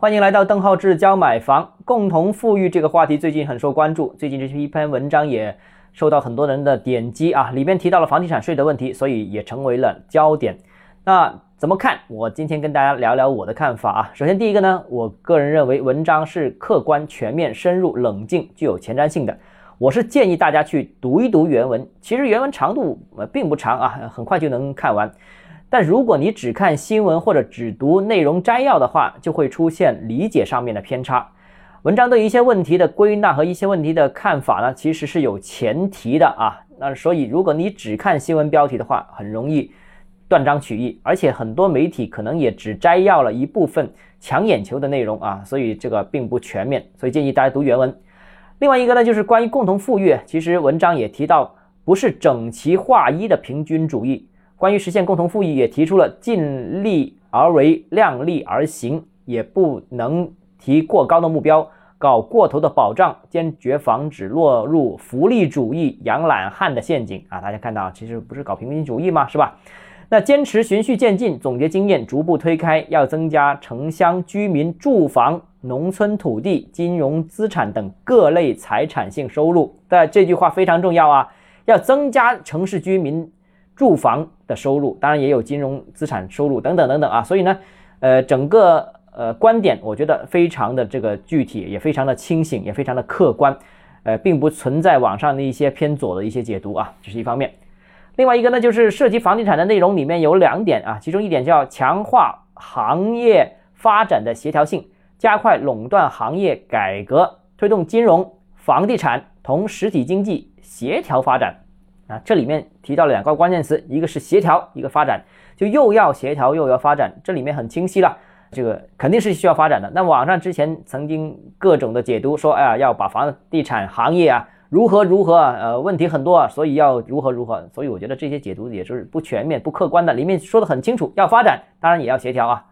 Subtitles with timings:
[0.00, 4.14] 欢迎来到邓浩志教买房，共同富裕这个话题最近很受关注。
[4.16, 5.58] 最近这一篇文章也
[5.92, 10.56] 受到很多人的点击啊，里面提到了房地产税的问题，所以也成为了焦点。
[11.04, 11.98] 那怎么看？
[12.06, 14.10] 我今天跟大家聊聊我的看法啊。
[14.14, 19.36] 首先第一个呢，我个人认为文章是客观、全面、深入、冷静，具有前瞻性的。
[19.78, 22.96] 我是建议大家去读一读原文，其实原文长度
[23.32, 25.10] 并不长啊，很快就能看完。
[25.70, 31.28] 但如果你只看新闻或者只读内容摘要的话，就会出现理解上面的偏差。
[31.82, 36.58] 文章对一些问题的归纳和一些问题的看法呢，其实是有前提的啊。
[36.78, 39.70] 那所以如果你只看新闻标题的话，很容易
[40.26, 46.84] 断章取义，而且很多媒体可能也只摘要了一部分抢眼球的内容啊，所以这个并不全面。
[46.96, 47.94] 所以建议大家读原文。
[48.58, 54.26] 另外一个呢，就是关于共同富裕，其实文章也提到，不是整齐划一的平均主义。
[54.58, 61.64] 关于实现共同富裕，也提出了尽力而为、量力而行，也不能提过高的目标，
[61.96, 67.40] 搞过头的保障，坚决防止落入福利主义、养懒汉的陷阱啊！
[67.40, 69.28] 大家看到，其实不是搞平均主义吗？
[69.28, 69.56] 是吧？
[70.08, 79.72] 那坚持循序渐进，总结经验，逐步推开，要增加城乡居民住房、农村土地、金融资产等各类财产性收入。
[79.86, 81.28] 但这句话非常重要啊！
[81.66, 83.30] 要增加城市居民。
[83.78, 87.56] 住房的收入，当然也有金融资产收入等等等等啊，所以呢，
[88.00, 93.56] 呃，整个呃观点我觉得非常的这个具体，也非常的清醒，也非常的客观，
[94.02, 97.52] 呃，并不存在网上的一些偏左的一些解读啊，这是一方面。
[98.16, 104.84] 另外一个呢，就是涉及房地产的内容里面有两点啊，其中一点叫强化行业发展的协调性，
[105.18, 111.54] 加快垄断行业改革，推动金融、房地产同实体经济协调发展。
[112.08, 115.22] 啊，这里面提到了两个关键词，一个是协调，一个发展，
[115.56, 118.16] 就又要协调又要发展，这里面很清晰了，
[118.50, 119.92] 这个肯定是需要发展的。
[119.94, 127.68] 那网上之前曾经各种的解读说，哎呀，要把房地产行业啊如何如何，呃，问题很多啊，所以要如何如何。
[127.74, 130.14] 所以我觉得这些解读也是不全面、不客观的。
[130.14, 132.64] 里面说的很清楚，要发展，当然也要协调啊。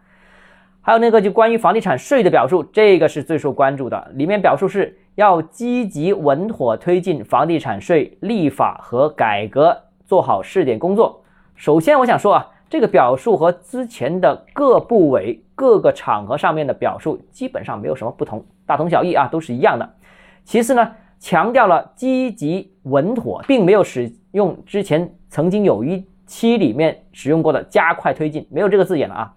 [0.81, 4.97] 还有那个就关于房地产税的表述，这个是最受关注的，里面表述是。
[5.17, 11.23] 要积极稳妥推进房地产税立法和改革，做好试点工作。
[11.55, 19.89] 首先，我想说啊，这个表述和之前的各部委、各个场合上面的表述基本上没有什么不同，大同小异啊，都是一样的。
[20.43, 29.33] 其次呢，强调了积极稳妥，并没有使用之前曾经有一期里面使用过的加快推进，没有这个字眼了啊。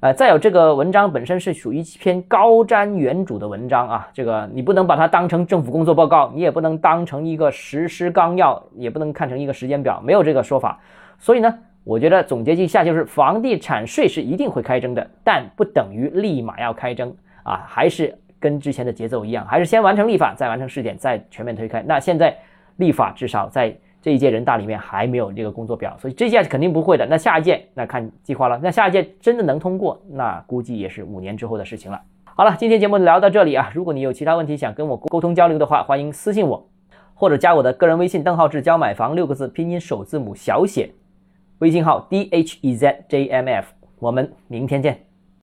[0.00, 10.78] 呃，再有这个文章本身是属于一篇高瞻远瞩的文章啊，这个你不能把它当成政府工作报告，你也不能当成一个实施纲要，也不能看成一个时间表，没有这个说法。
[11.18, 21.82] 所以呢，我觉得总结一下就是，房地产税是一定会开征的，但不等于立马要开征啊，还是跟之前的节奏一样，还是先完成立法，再完成试点，再全面推开。
[21.86, 22.36] 那现在
[22.76, 23.74] 立法至少在。
[24.00, 27.04] 这一届人大里面还没有这个工作表，所以这届是肯定不会的。
[27.06, 28.58] 那下一届那看计划了。
[28.62, 32.00] 那下一届真的能通过，那估计也是五年之后的事情了。
[32.24, 33.70] 好了，今天节目聊到这里啊。
[33.74, 36.68] 如果你有其他问题想跟我沟通交流的话，欢迎私信我，
[37.14, 40.90] 或者加我的个人微信邓浩志教买房六个字拼音首字母小写，
[41.58, 43.72] 微信号 d h e z j m f。
[43.98, 45.05] 我们明天见。